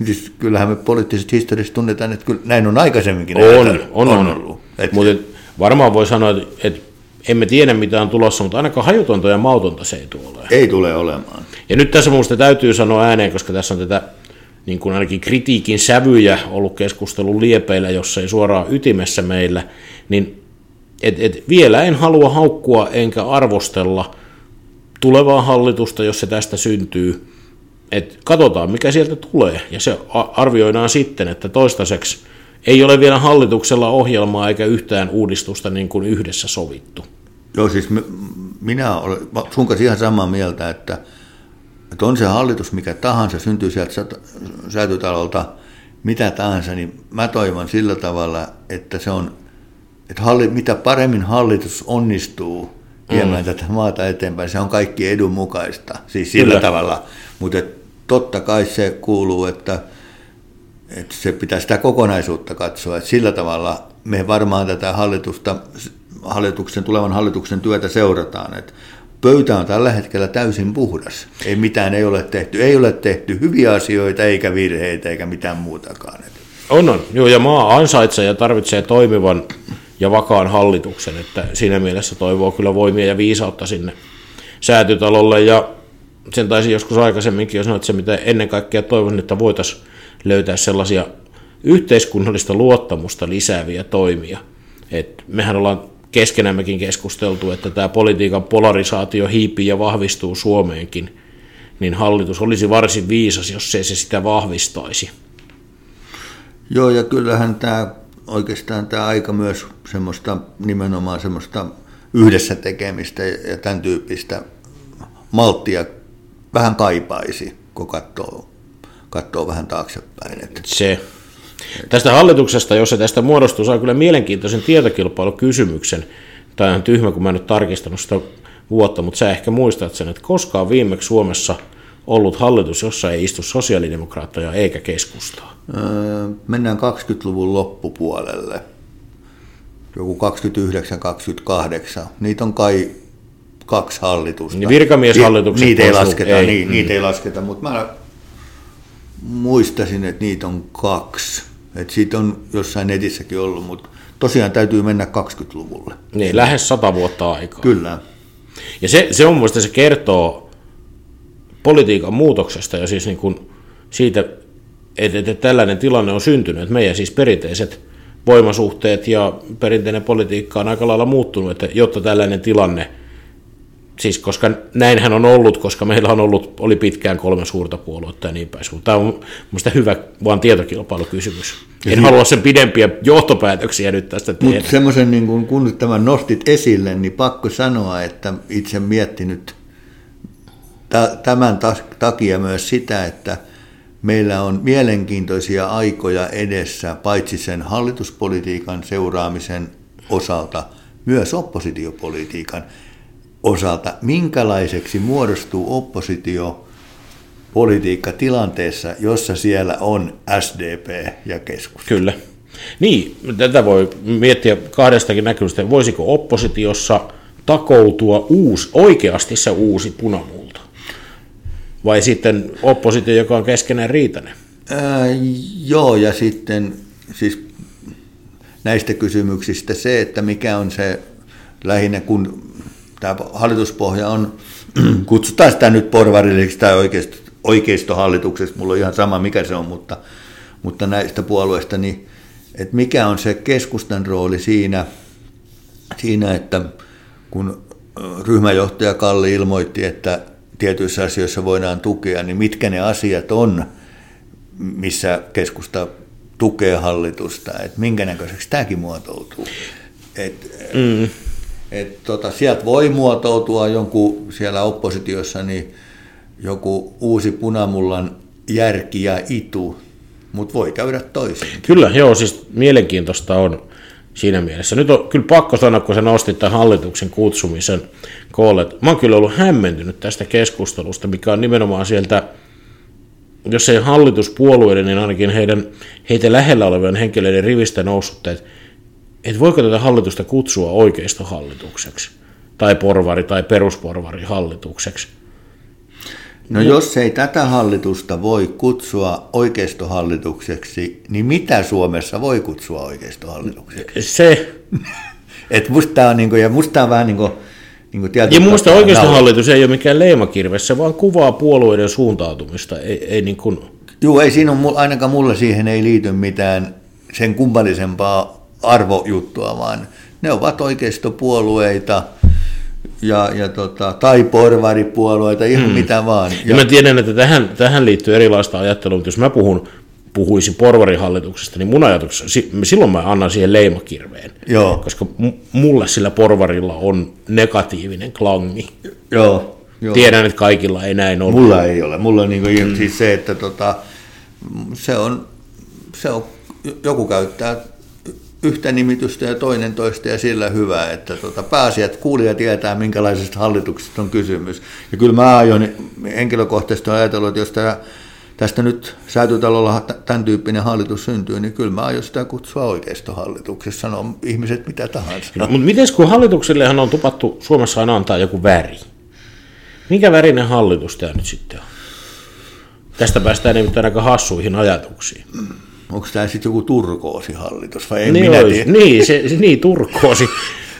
siis 0.05 0.31
kyllähän 0.39 0.69
me 0.69 0.75
poliittisesta 0.75 1.35
historiasta 1.35 1.73
tunnetaan, 1.73 2.13
että 2.13 2.25
kyllä 2.25 2.39
näin 2.45 2.67
on 2.67 2.77
aikaisemminkin 2.77 3.37
on, 3.37 3.67
on, 3.67 3.79
on, 3.91 4.07
on 4.07 4.27
ollut. 4.27 4.59
Et, 4.77 4.91
Mutta 4.91 5.23
varmaan 5.59 5.93
voi 5.93 6.05
sanoa, 6.05 6.29
että, 6.29 6.67
että 6.67 6.79
emme 7.27 7.45
tiedä 7.45 7.73
mitä 7.73 8.01
on 8.01 8.09
tulossa, 8.09 8.43
mutta 8.43 8.57
ainakaan 8.57 8.85
hajutonta 8.85 9.29
ja 9.29 9.37
mautonta 9.37 9.83
se 9.83 9.95
ei 9.95 10.07
tule 10.07 10.23
olemaan. 10.27 10.47
Ei 10.53 10.67
tule 10.67 10.95
olemaan. 10.95 11.43
Ja 11.69 11.75
nyt 11.75 11.91
tässä 11.91 12.09
minusta 12.09 12.37
täytyy 12.37 12.73
sanoa 12.73 13.03
ääneen, 13.03 13.31
koska 13.31 13.53
tässä 13.53 13.73
on 13.73 13.79
tätä 13.79 14.01
niin 14.67 14.79
kuin 14.79 14.93
ainakin 14.93 15.19
kritiikin 15.19 15.79
sävyjä 15.79 16.39
ollut 16.51 16.75
keskustelun 16.75 17.41
liepeillä, 17.41 17.89
jossa 17.89 18.21
ei 18.21 18.27
suoraan 18.27 18.65
ytimessä 18.69 19.21
meillä, 19.21 19.63
niin 20.09 20.43
et, 21.03 21.15
et 21.19 21.43
vielä 21.49 21.83
en 21.83 21.95
halua 21.95 22.29
haukkua 22.29 22.89
enkä 22.89 23.25
arvostella 23.25 24.15
tulevaa 25.01 25.41
hallitusta, 25.41 26.03
jos 26.03 26.19
se 26.19 26.27
tästä 26.27 26.57
syntyy. 26.57 27.27
Et 27.91 28.19
katsotaan, 28.25 28.71
mikä 28.71 28.91
sieltä 28.91 29.15
tulee, 29.15 29.61
ja 29.71 29.79
se 29.79 29.99
arvioidaan 30.33 30.89
sitten, 30.89 31.27
että 31.27 31.49
toistaiseksi 31.49 32.17
ei 32.67 32.83
ole 32.83 32.99
vielä 32.99 33.19
hallituksella 33.19 33.89
ohjelmaa 33.89 34.47
eikä 34.47 34.65
yhtään 34.65 35.09
uudistusta 35.09 35.69
niin 35.69 35.89
kuin 35.89 36.07
yhdessä 36.07 36.47
sovittu. 36.47 37.05
Joo, 37.57 37.69
siis 37.69 37.87
minä 38.61 38.99
olen 38.99 39.19
sun 39.51 39.67
kanssa 39.67 39.83
ihan 39.83 39.97
samaa 39.97 40.27
mieltä, 40.27 40.69
että, 40.69 40.97
että 41.91 42.05
on 42.05 42.17
se 42.17 42.25
hallitus 42.25 42.71
mikä 42.71 42.93
tahansa, 42.93 43.39
syntyy 43.39 43.71
sieltä 43.71 44.05
säätytalolta 44.69 45.45
mitä 46.03 46.31
tahansa, 46.31 46.75
niin 46.75 47.03
mä 47.11 47.27
toivon 47.27 47.69
sillä 47.69 47.95
tavalla, 47.95 48.47
että 48.69 48.99
se 48.99 49.09
on, 49.11 49.33
että 50.09 50.21
halli, 50.21 50.47
mitä 50.47 50.75
paremmin 50.75 51.21
hallitus 51.21 51.83
onnistuu 51.87 52.69
viemään 53.09 53.45
mm. 53.45 53.45
tätä 53.45 53.65
maata 53.69 54.07
eteenpäin, 54.07 54.49
se 54.49 54.59
on 54.59 54.69
kaikki 54.69 55.09
edun 55.09 55.31
mukaista, 55.31 55.99
siis 56.07 56.31
sillä 56.31 56.53
Kyllä. 56.53 56.61
tavalla, 56.61 57.03
mutta 57.39 57.57
totta 58.07 58.41
kai 58.41 58.65
se 58.65 58.97
kuuluu, 59.01 59.45
että, 59.45 59.79
että 60.89 61.15
se 61.15 61.31
pitää 61.31 61.59
sitä 61.59 61.77
kokonaisuutta 61.77 62.55
katsoa, 62.55 62.97
että 62.97 63.09
sillä 63.09 63.31
tavalla 63.31 63.87
me 64.03 64.27
varmaan 64.27 64.67
tätä 64.67 64.93
hallitusta 64.93 65.55
hallituksen, 66.21 66.83
tulevan 66.83 67.13
hallituksen 67.13 67.61
työtä 67.61 67.87
seurataan. 67.87 68.57
Että 68.57 68.73
pöytä 69.21 69.57
on 69.57 69.65
tällä 69.65 69.91
hetkellä 69.91 70.27
täysin 70.27 70.73
puhdas. 70.73 71.27
Ei 71.45 71.55
mitään 71.55 71.93
ei 71.93 72.03
ole 72.03 72.23
tehty. 72.23 72.63
Ei 72.63 72.75
ole 72.75 72.91
tehty 72.91 73.39
hyviä 73.39 73.73
asioita, 73.73 74.23
eikä 74.23 74.53
virheitä, 74.53 75.09
eikä 75.09 75.25
mitään 75.25 75.57
muutakaan. 75.57 76.23
On, 76.69 76.89
on. 76.89 77.01
Joo, 77.13 77.27
ja 77.27 77.39
maa 77.39 77.75
ansaitsee 77.75 78.25
ja 78.25 78.33
tarvitsee 78.33 78.81
toimivan 78.81 79.43
ja 79.99 80.11
vakaan 80.11 80.47
hallituksen, 80.47 81.17
että 81.17 81.45
siinä 81.53 81.79
mielessä 81.79 82.15
toivoo 82.15 82.51
kyllä 82.51 82.75
voimia 82.75 83.05
ja 83.05 83.17
viisautta 83.17 83.65
sinne 83.65 83.93
säätytalolle, 84.61 85.41
ja 85.41 85.69
sen 86.33 86.47
taisi 86.49 86.71
joskus 86.71 86.97
aikaisemminkin 86.97 87.57
jo 87.57 87.63
sanoa, 87.63 87.75
että 87.75 87.85
se 87.85 87.93
mitä 87.93 88.15
ennen 88.15 88.49
kaikkea 88.49 88.81
toivon, 88.81 89.19
että 89.19 89.39
voitaisiin 89.39 89.81
löytää 90.23 90.57
sellaisia 90.57 91.05
yhteiskunnallista 91.63 92.53
luottamusta 92.53 93.29
lisääviä 93.29 93.83
toimia. 93.83 94.39
Et 94.91 95.23
mehän 95.27 95.55
ollaan 95.55 95.81
keskenämmekin 96.11 96.79
keskusteltu, 96.79 97.51
että 97.51 97.69
tämä 97.69 97.89
politiikan 97.89 98.43
polarisaatio 98.43 99.27
hiipii 99.27 99.67
ja 99.67 99.79
vahvistuu 99.79 100.35
Suomeenkin, 100.35 101.17
niin 101.79 101.93
hallitus 101.93 102.41
olisi 102.41 102.69
varsin 102.69 103.09
viisas, 103.09 103.51
jos 103.51 103.71
se, 103.71 103.83
se 103.83 103.95
sitä 103.95 104.23
vahvistaisi. 104.23 105.09
Joo, 106.69 106.89
ja 106.89 107.03
kyllähän 107.03 107.55
tämä 107.55 107.95
oikeastaan 108.27 108.87
tämä 108.87 109.05
aika 109.05 109.33
myös 109.33 109.65
semmoista 109.91 110.37
nimenomaan 110.59 111.19
semmoista 111.19 111.65
yhdessä 112.13 112.55
tekemistä 112.55 113.25
ja 113.25 113.57
tämän 113.57 113.81
tyyppistä 113.81 114.41
malttia 115.31 115.85
vähän 116.53 116.75
kaipaisi, 116.75 117.57
kun 117.73 117.87
katsoo, 117.87 118.49
katsoo 119.09 119.47
vähän 119.47 119.67
taaksepäin. 119.67 120.43
Että. 120.43 120.61
Se, 120.65 120.99
Tästä 121.89 122.11
hallituksesta, 122.11 122.75
jos 122.75 122.89
se 122.89 122.97
tästä 122.97 123.21
muodostuu, 123.21 123.65
saa 123.65 123.77
kyllä 123.77 123.93
mielenkiintoisen 123.93 124.61
tietokilpailukysymyksen. 124.61 126.05
Tämä 126.55 126.73
on 126.75 126.83
tyhmä, 126.83 127.11
kun 127.11 127.23
mä 127.23 127.29
en 127.29 127.33
nyt 127.33 127.47
tarkistanut 127.47 127.99
sitä 127.99 128.19
vuotta, 128.69 129.01
mutta 129.01 129.17
sä 129.17 129.31
ehkä 129.31 129.51
muistat 129.51 129.95
sen, 129.95 130.09
että 130.09 130.21
koskaan 130.21 130.69
viimeksi 130.69 131.07
Suomessa 131.07 131.55
ollut 132.07 132.35
hallitus, 132.35 132.81
jossa 132.81 133.11
ei 133.11 133.23
istu 133.23 133.41
sosiaalidemokraatteja 133.41 134.53
eikä 134.53 134.79
keskustaa? 134.79 135.57
Öö, 135.77 136.29
mennään 136.47 136.77
20-luvun 136.77 137.53
loppupuolelle. 137.53 138.61
Joku 139.95 140.17
29-28. 141.99 142.01
Niitä 142.19 142.43
on 142.43 142.53
kai 142.53 142.91
kaksi 143.65 144.01
hallitusta. 144.01 144.59
Niin 144.59 144.69
virkamieshallitukset. 144.69 145.65
Niitä 145.65 145.83
ei 145.83 145.93
lasketa, 145.93 146.37
ei. 146.37 146.47
Niin, 146.47 146.71
niitä 146.71 146.93
ei 146.93 147.01
lasketa, 147.01 147.41
mutta 147.41 147.69
mä 147.69 147.89
muistasin, 149.21 150.05
että 150.05 150.25
niitä 150.25 150.47
on 150.47 150.65
kaksi. 150.71 151.43
Että 151.77 151.93
siitä 151.93 152.17
on 152.17 152.39
jossain 152.53 152.87
netissäkin 152.87 153.39
ollut, 153.39 153.65
mutta 153.65 153.89
tosiaan 154.19 154.51
täytyy 154.51 154.81
mennä 154.81 155.05
20-luvulle. 155.05 155.95
Niin, 156.15 156.35
lähes 156.35 156.67
sata 156.67 156.93
vuotta 156.93 157.31
aikaa. 157.31 157.61
Kyllä. 157.61 157.97
Ja 158.81 158.89
se, 158.89 159.07
se 159.11 159.25
on 159.25 159.33
mielestäni 159.33 159.63
se 159.63 159.69
kertoo 159.69 160.49
politiikan 161.63 162.13
muutoksesta 162.13 162.77
ja 162.77 162.87
siis 162.87 163.05
niin 163.05 163.17
kuin 163.17 163.49
siitä, 163.89 164.25
että, 164.97 165.17
että 165.17 165.33
tällainen 165.33 165.77
tilanne 165.77 166.11
on 166.11 166.21
syntynyt. 166.21 166.61
Että 166.61 166.73
meidän 166.73 166.95
siis 166.95 167.11
perinteiset 167.11 167.79
voimasuhteet 168.25 169.07
ja 169.07 169.39
perinteinen 169.59 170.03
politiikka 170.03 170.59
on 170.59 170.67
aika 170.67 170.87
lailla 170.87 171.05
muuttunut, 171.05 171.51
että 171.51 171.67
jotta 171.73 172.01
tällainen 172.01 172.41
tilanne– 172.41 172.89
siis 173.99 174.19
koska 174.19 174.51
näinhän 174.73 175.13
on 175.13 175.25
ollut, 175.25 175.57
koska 175.57 175.85
meillä 175.85 176.09
on 176.09 176.19
ollut, 176.19 176.59
oli 176.59 176.75
pitkään 176.75 177.17
kolme 177.17 177.45
suurta 177.45 177.77
puoluetta 177.77 178.27
ja 178.27 178.33
niin 178.33 178.49
päin. 178.49 178.65
Tämä 178.83 178.97
on 178.97 179.19
minusta 179.51 179.69
hyvä 179.69 179.95
vaan 180.23 180.39
tietokilpailukysymys. 180.39 181.55
En 181.85 181.97
hyvä. 181.97 182.07
halua 182.07 182.23
sen 182.23 182.41
pidempiä 182.41 182.89
johtopäätöksiä 183.03 183.91
nyt 183.91 184.09
tästä 184.09 184.33
tehdä. 184.33 184.55
Mutta 184.55 184.71
semmoisen, 184.71 185.11
niin 185.11 185.27
kun, 185.27 185.45
kun 185.45 185.77
tämän 185.77 186.05
nostit 186.05 186.49
esille, 186.49 186.95
niin 186.95 187.11
pakko 187.11 187.49
sanoa, 187.49 188.03
että 188.03 188.33
itse 188.49 188.79
miettinyt 188.79 189.55
tämän 191.23 191.59
takia 191.99 192.39
myös 192.39 192.69
sitä, 192.69 193.05
että 193.05 193.37
meillä 194.01 194.41
on 194.41 194.59
mielenkiintoisia 194.63 195.67
aikoja 195.67 196.27
edessä, 196.27 196.95
paitsi 196.95 197.37
sen 197.37 197.61
hallituspolitiikan 197.61 198.83
seuraamisen 198.83 199.69
osalta, 200.09 200.63
myös 201.05 201.33
oppositiopolitiikan 201.33 202.63
osalta, 203.43 203.93
minkälaiseksi 204.01 204.99
muodostuu 204.99 205.77
oppositio 205.77 206.67
politiikka 207.53 208.11
tilanteessa, 208.11 208.95
jossa 208.99 209.35
siellä 209.35 209.77
on 209.79 210.13
SDP 210.39 210.87
ja 211.25 211.39
keskus. 211.39 211.81
Kyllä. 211.85 212.13
Niin, 212.79 213.15
tätä 213.37 213.65
voi 213.65 213.89
miettiä 214.03 214.55
kahdestakin 214.55 215.23
näkökulmasta. 215.23 215.69
Voisiko 215.69 216.13
oppositiossa 216.13 216.99
takoutua 217.45 218.25
uusi, 218.29 218.69
oikeasti 218.73 219.35
se 219.35 219.49
uusi 219.49 219.91
punamulta? 219.91 220.59
Vai 221.85 222.01
sitten 222.01 222.51
oppositio, 222.63 223.15
joka 223.15 223.37
on 223.37 223.43
keskenään 223.43 223.89
riitainen? 223.89 224.33
Ää, 224.69 225.05
joo, 225.65 225.95
ja 225.95 226.13
sitten 226.13 226.73
siis 227.13 227.47
näistä 228.63 228.93
kysymyksistä 228.93 229.73
se, 229.73 230.01
että 230.01 230.21
mikä 230.21 230.57
on 230.57 230.71
se 230.71 230.99
lähinnä, 231.63 232.01
kun 232.01 232.51
tämä 232.99 233.15
hallituspohja 233.33 234.07
on, 234.07 234.37
kutsutaan 235.05 235.51
sitä 235.51 235.69
nyt 235.69 235.91
porvarilliseksi 235.91 236.57
tai 236.57 236.75
oikeisto, 236.75 237.17
oikeistohallituksessa, 237.43 238.55
mulla 238.57 238.73
on 238.73 238.79
ihan 238.79 238.93
sama 238.93 239.19
mikä 239.19 239.43
se 239.43 239.55
on, 239.55 239.65
mutta, 239.65 239.97
mutta 240.63 240.87
näistä 240.87 241.23
puolueista, 241.23 241.77
niin 241.77 242.07
että 242.55 242.75
mikä 242.75 243.07
on 243.07 243.19
se 243.19 243.33
keskustan 243.33 244.05
rooli 244.05 244.39
siinä, 244.39 244.85
siinä, 245.97 246.35
että 246.35 246.61
kun 247.31 247.61
ryhmäjohtaja 248.27 248.93
Kalli 248.93 249.33
ilmoitti, 249.33 249.85
että 249.85 250.21
tietyissä 250.57 251.03
asioissa 251.03 251.45
voidaan 251.45 251.79
tukea, 251.79 252.23
niin 252.23 252.37
mitkä 252.37 252.69
ne 252.69 252.79
asiat 252.79 253.31
on, 253.31 253.65
missä 254.57 255.21
keskusta 255.33 255.87
tukee 256.37 256.75
hallitusta, 256.75 257.51
että 257.63 257.79
minkä 257.79 258.05
näköiseksi 258.05 258.49
tämäkin 258.49 258.79
muotoutuu. 258.79 259.47
Et, 260.15 260.51
mm. 260.73 261.09
Et 261.71 262.03
tota, 262.03 262.31
sieltä 262.31 262.65
voi 262.65 262.89
muotoutua 262.89 263.67
jonkun 263.67 264.27
siellä 264.29 264.63
oppositiossa 264.63 265.43
niin 265.43 265.73
joku 266.43 266.93
uusi 266.99 267.31
punamullan 267.31 268.15
järki 268.49 269.03
ja 269.03 269.19
itu, 269.29 269.77
mutta 270.31 270.53
voi 270.53 270.71
käydä 270.71 270.99
toisin. 270.99 271.47
Kyllä, 271.61 271.89
joo, 271.89 272.15
siis 272.15 272.47
mielenkiintoista 272.53 273.35
on 273.35 273.61
siinä 274.13 274.41
mielessä. 274.41 274.75
Nyt 274.75 274.89
on 274.89 275.07
kyllä 275.09 275.25
pakko 275.29 275.57
sanoa, 275.57 275.79
kun 275.79 275.95
sä 275.95 276.01
nostit 276.01 276.39
tämän 276.39 276.57
hallituksen 276.57 277.09
kutsumisen 277.09 277.81
koolle. 278.31 278.67
Mä 278.81 278.89
oon 278.89 278.99
kyllä 278.99 279.17
ollut 279.17 279.35
hämmentynyt 279.35 279.99
tästä 279.99 280.25
keskustelusta, 280.25 281.07
mikä 281.07 281.33
on 281.33 281.41
nimenomaan 281.41 281.85
sieltä, 281.85 282.23
jos 283.45 283.69
ei 283.69 283.77
hallituspuolueiden, 283.77 284.85
niin 284.85 284.97
ainakin 284.97 285.29
heidän, 285.29 285.67
heitä 286.09 286.31
lähellä 286.31 286.65
olevien 286.65 286.95
henkilöiden 286.95 287.43
rivistä 287.43 287.83
noussut, 287.83 288.27
että 288.27 288.49
että 289.27 289.39
voiko 289.39 289.61
tätä 289.61 289.79
hallitusta 289.79 290.23
kutsua 290.23 290.71
oikeistohallitukseksi, 290.71 292.11
tai 292.57 292.75
porvari- 292.75 293.23
tai 293.23 293.43
perusporvari-hallitukseksi. 293.43 295.07
No 296.49 296.61
jos 296.61 296.97
ei 296.97 297.11
tätä 297.11 297.45
hallitusta 297.45 298.21
voi 298.21 298.47
kutsua 298.47 299.29
oikeistohallitukseksi, 299.33 301.03
niin 301.09 301.25
mitä 301.25 301.63
Suomessa 301.63 302.21
voi 302.21 302.39
kutsua 302.39 302.81
oikeistohallitukseksi? 302.81 304.01
Se, 304.01 304.55
Et 305.51 305.69
musta 305.69 306.09
on, 306.09 306.17
niinku, 306.17 306.35
ja 306.35 306.49
musta 306.49 306.83
on 306.83 306.89
vähän 306.89 307.07
niin 307.07 307.17
kuin, 307.17 307.31
niin 307.93 308.01
kuin 308.01 308.11
Ja 308.15 308.27
mun 308.31 308.43
mielestä 308.43 308.71
oikeistohallitus 308.71 309.49
ei 309.49 309.63
ole 309.63 309.71
mikään 309.71 309.99
leimakirve, 309.99 310.59
se 310.59 310.77
vaan 310.77 310.93
kuvaa 310.93 311.31
puolueiden 311.31 311.89
suuntautumista. 311.89 312.79
Ei, 312.79 313.05
ei 313.05 313.21
niin 313.21 313.37
kuin... 313.37 313.59
Joo, 314.01 314.21
ei 314.21 314.31
siinä 314.31 314.51
on, 314.51 314.73
ainakaan 314.75 315.11
mulle 315.11 315.35
siihen 315.35 315.67
ei 315.67 315.83
liity 315.83 316.11
mitään 316.11 316.75
sen 317.13 317.35
kummallisempaa 317.35 318.36
arvojuttua, 318.63 319.57
vaan 319.57 319.87
ne 320.21 320.31
ovat 320.31 320.61
oikeistopuolueita 320.61 322.03
ja, 323.01 323.31
ja 323.35 323.49
tota, 323.49 323.93
tai 323.93 324.23
porvaripuolueita, 324.23 325.45
ihan 325.45 325.65
hmm. 325.65 325.73
mitä 325.73 326.05
vaan. 326.05 326.31
Ja, 326.31 326.37
ja 326.45 326.55
mä 326.55 326.65
tiedän, 326.65 326.99
että 326.99 327.13
tähän, 327.13 327.49
tähän 327.57 327.85
liittyy 327.85 328.15
erilaista 328.15 328.59
ajattelua, 328.59 328.97
mutta 328.97 329.07
jos 329.07 329.17
mä 329.17 329.29
puhun 329.29 329.67
puhuisin 330.13 330.55
porvarihallituksesta, 330.55 331.59
niin 331.59 331.67
mun 331.67 331.83
ajatuksessa, 331.83 332.39
silloin 332.63 332.91
mä 332.91 333.11
annan 333.11 333.31
siihen 333.31 333.53
leimakirveen. 333.53 334.31
Joo. 334.47 334.77
Koska 334.77 335.05
mulle 335.51 335.87
sillä 335.87 336.11
porvarilla 336.11 336.73
on 336.73 337.13
negatiivinen 337.27 338.11
klangi. 338.11 338.69
Joo. 339.11 339.57
Joo. 339.81 339.93
Tiedän, 339.93 340.25
että 340.25 340.37
kaikilla 340.37 340.83
ei 340.83 340.93
näin 340.93 341.21
ole. 341.21 341.31
Mulla 341.31 341.63
ei 341.63 341.81
ole. 341.81 341.97
Mulla 341.97 342.21
on 342.21 342.29
niin 342.29 342.67
mm. 342.67 342.75
siis 342.75 342.97
se, 342.97 343.13
että 343.13 343.35
tota, 343.35 343.75
se, 344.73 344.97
on, 344.97 345.27
se 345.95 346.09
on, 346.09 346.23
joku 346.83 347.07
käyttää 347.07 347.55
yhtä 348.43 348.71
nimitystä 348.71 349.25
ja 349.25 349.35
toinen 349.35 349.73
toista 349.73 350.07
ja 350.07 350.17
sillä 350.17 350.49
hyvä, 350.49 350.91
että 350.91 351.15
tota, 351.15 351.43
pääasiat 351.43 351.95
kuulija 351.95 352.35
tietää, 352.35 352.75
minkälaisesta 352.75 353.39
hallituksesta 353.39 354.01
on 354.01 354.09
kysymys. 354.09 354.61
Ja 354.91 354.97
kyllä 354.97 355.13
mä 355.13 355.37
aion 355.37 355.67
henkilökohtaisesti 356.03 356.89
ajatellut, 356.89 357.29
että 357.29 357.39
jos 357.39 357.51
tämä 357.51 357.77
tästä 358.37 358.63
nyt 358.63 358.95
säätytalolla 359.07 359.85
tämän 360.05 360.25
tyyppinen 360.25 360.63
hallitus 360.63 361.05
syntyy, 361.05 361.39
niin 361.39 361.53
kyllä 361.53 361.71
mä 361.71 361.81
aion 361.81 362.03
sitä 362.03 362.25
kutsua 362.25 362.63
oikeistohallituksessa, 362.63 363.81
sanoo 363.81 364.05
ihmiset 364.23 364.67
mitä 364.67 364.87
tahansa. 364.87 365.31
No, 365.35 365.47
mutta 365.47 365.65
miten 365.65 365.87
kun 365.95 366.09
hallituksillehan 366.09 366.79
on 366.79 366.89
tupattu 366.89 367.37
Suomessa 367.41 367.79
aina 367.79 367.95
antaa 367.95 368.17
joku 368.17 368.43
väri? 368.43 368.79
Minkä 369.89 370.11
värinen 370.11 370.47
hallitus 370.47 370.97
tämä 370.97 371.13
nyt 371.13 371.25
sitten 371.25 371.59
on? 371.59 371.65
Tästä 372.97 373.19
päästään 373.19 373.55
nimittäin 373.55 373.85
aika 373.85 374.01
hassuihin 374.01 374.55
ajatuksiin. 374.55 375.25
Onko 375.91 376.07
tämä 376.13 376.27
sitten 376.27 376.49
joku 376.49 376.61
turkoosihallitus 376.61 377.89
vai 377.89 378.03
en 378.03 378.13
niin, 378.13 378.31
minä 378.31 378.43
tiedä? 378.43 378.71
Niin, 378.79 379.05
se, 379.05 379.23
niin, 379.39 379.59
turkoosi. 379.59 380.29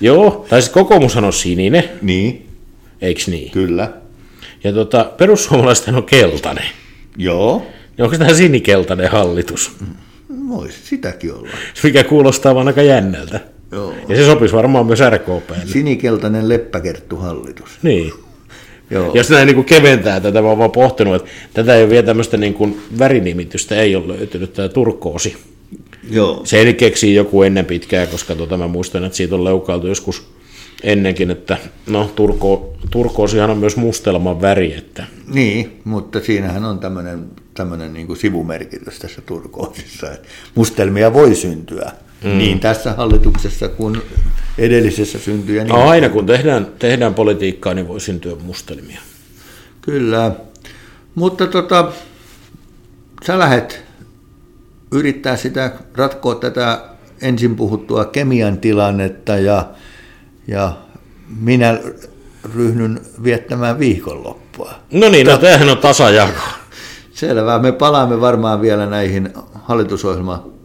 Joo, 0.02 0.46
tai 0.50 0.62
sitten 0.62 0.84
kokoomus 0.84 1.16
on 1.16 1.34
sininen. 1.34 1.84
Niin. 2.02 2.48
Eikö 3.02 3.22
niin? 3.28 3.52
Kyllä. 3.52 3.94
Ja 4.64 4.74
tota, 4.74 5.04
perussuomalaisten 5.18 5.96
on 5.96 6.04
keltainen. 6.04 6.66
Joo. 7.18 7.68
Ja 7.98 8.06
onko 8.06 8.18
tämä 8.18 8.34
sinikeltainen 8.34 9.12
hallitus? 9.12 9.72
Voisi 10.48 10.78
sitäkin 10.84 11.34
olla. 11.34 11.50
Mikä 11.84 12.04
kuulostaa 12.04 12.56
vaan 12.56 12.68
aika 12.68 12.82
jännältä. 12.82 13.40
Joo. 13.72 13.94
Ja 14.10 14.16
se 14.16 14.26
sopisi 14.26 14.56
varmaan 14.56 14.86
myös 14.86 15.00
RKP. 15.00 15.52
Sinikeltainen 15.66 16.50
leppäkerttuhallitus. 16.50 17.72
Niin. 17.84 18.14
Joo. 18.90 19.12
Jos 19.14 19.30
näin 19.30 19.46
niin 19.46 19.56
kuin 19.56 19.66
keventää 19.66 20.20
tätä, 20.20 20.42
mä 20.42 20.48
oon 20.48 20.58
vaan 20.58 20.72
pohtinut, 20.72 21.16
että 21.16 21.30
tätä 21.54 21.76
ei 21.76 21.84
ole 21.84 21.90
vielä 21.90 22.06
tämmöistä 22.06 22.38
niin 22.38 22.54
kuin 22.54 22.82
värinimitystä, 23.00 23.76
ei 23.76 23.96
ole 23.96 24.08
löytynyt 24.08 24.54
tämä 24.54 24.70
turkoosi. 24.70 25.38
Joo. 26.10 26.42
Se 26.44 26.74
keksii 26.74 27.16
joku 27.16 27.44
ennen 27.44 27.66
pitkää, 27.66 28.08
koska 28.08 28.36
tota, 28.36 28.58
mä 28.58 28.68
muistan, 28.68 29.04
että 29.04 29.18
siitä 29.18 29.36
on 29.36 29.44
leukailtu 29.44 29.88
joskus 29.88 30.28
ennenkin, 30.84 31.32
että 31.32 31.58
no 31.88 32.12
turko, 32.16 32.74
turkoosihan 32.92 33.50
on 33.50 33.58
myös 33.58 33.78
mustelman 33.78 34.42
väri. 34.42 34.74
Että... 34.74 35.06
Niin, 35.34 35.82
mutta 35.84 36.20
siinähän 36.20 36.66
on 36.66 36.80
tämmöinen, 36.80 37.26
tämmöinen 37.54 37.94
niin 37.94 38.08
kuin 38.08 38.18
sivumerkitys 38.18 39.00
tässä 39.00 39.22
turkoosissa. 39.22 40.08
Mustelmia 40.56 41.14
voi 41.14 41.36
syntyä 41.36 41.92
mm. 42.24 42.38
niin 42.38 42.60
tässä 42.60 42.94
hallituksessa 42.94 43.68
kuin 43.68 44.02
edellisessä 44.58 45.20
syntyjä. 45.20 45.64
Niin 45.64 45.74
no, 45.74 45.90
aina 45.90 46.10
kun 46.10 46.26
tehdään, 46.26 46.68
tehdään 46.80 47.14
politiikkaa, 47.14 47.74
niin 47.74 47.88
voi 47.88 48.00
syntyä 48.00 48.36
mustelmia. 48.44 49.02
Kyllä, 49.82 50.32
mutta 51.16 51.48
tota, 51.48 51.92
sä 53.26 53.40
lähet 53.40 53.84
yrittää 54.92 55.36
sitä 55.36 55.72
ratkoa 55.96 56.36
tätä 56.36 56.82
ensin 57.22 57.56
puhuttua 57.56 58.06
kemian 58.06 58.58
tilannetta 58.58 59.38
ja 59.38 59.70
ja 60.48 60.78
minä 61.40 61.80
ryhdyn 62.56 63.00
viettämään 63.24 63.80
viikonloppua. 63.80 64.74
No 64.92 65.10
niin, 65.10 65.28
no 65.28 65.38
tämähän 65.38 65.70
on 65.70 65.78
tasajako. 65.78 66.42
Selvä. 67.14 67.60
Me 67.60 67.72
palaamme 67.72 68.22
varmaan 68.22 68.62
vielä 68.62 68.86
näihin 68.86 69.34
hallitusohjelmaan 69.54 70.57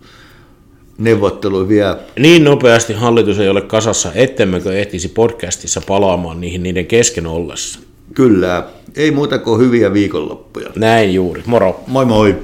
neuvotteluihin 1.05 1.69
vielä. 1.69 1.99
Niin 2.19 2.45
nopeasti 2.45 2.93
hallitus 2.93 3.38
ei 3.38 3.49
ole 3.49 3.61
kasassa, 3.61 4.12
ettemmekö 4.15 4.79
ehtisi 4.79 5.09
podcastissa 5.09 5.83
palaamaan 5.87 6.41
niihin 6.41 6.62
niiden 6.62 6.87
kesken 6.87 7.27
ollessa. 7.27 7.81
Kyllä. 8.15 8.65
Ei 8.97 9.11
muuta 9.11 9.38
kuin 9.38 9.61
hyviä 9.61 9.93
viikonloppuja. 9.93 10.71
Näin 10.77 11.15
juuri. 11.15 11.43
Moro. 11.47 11.81
Moi 11.87 12.05
moi. 12.05 12.37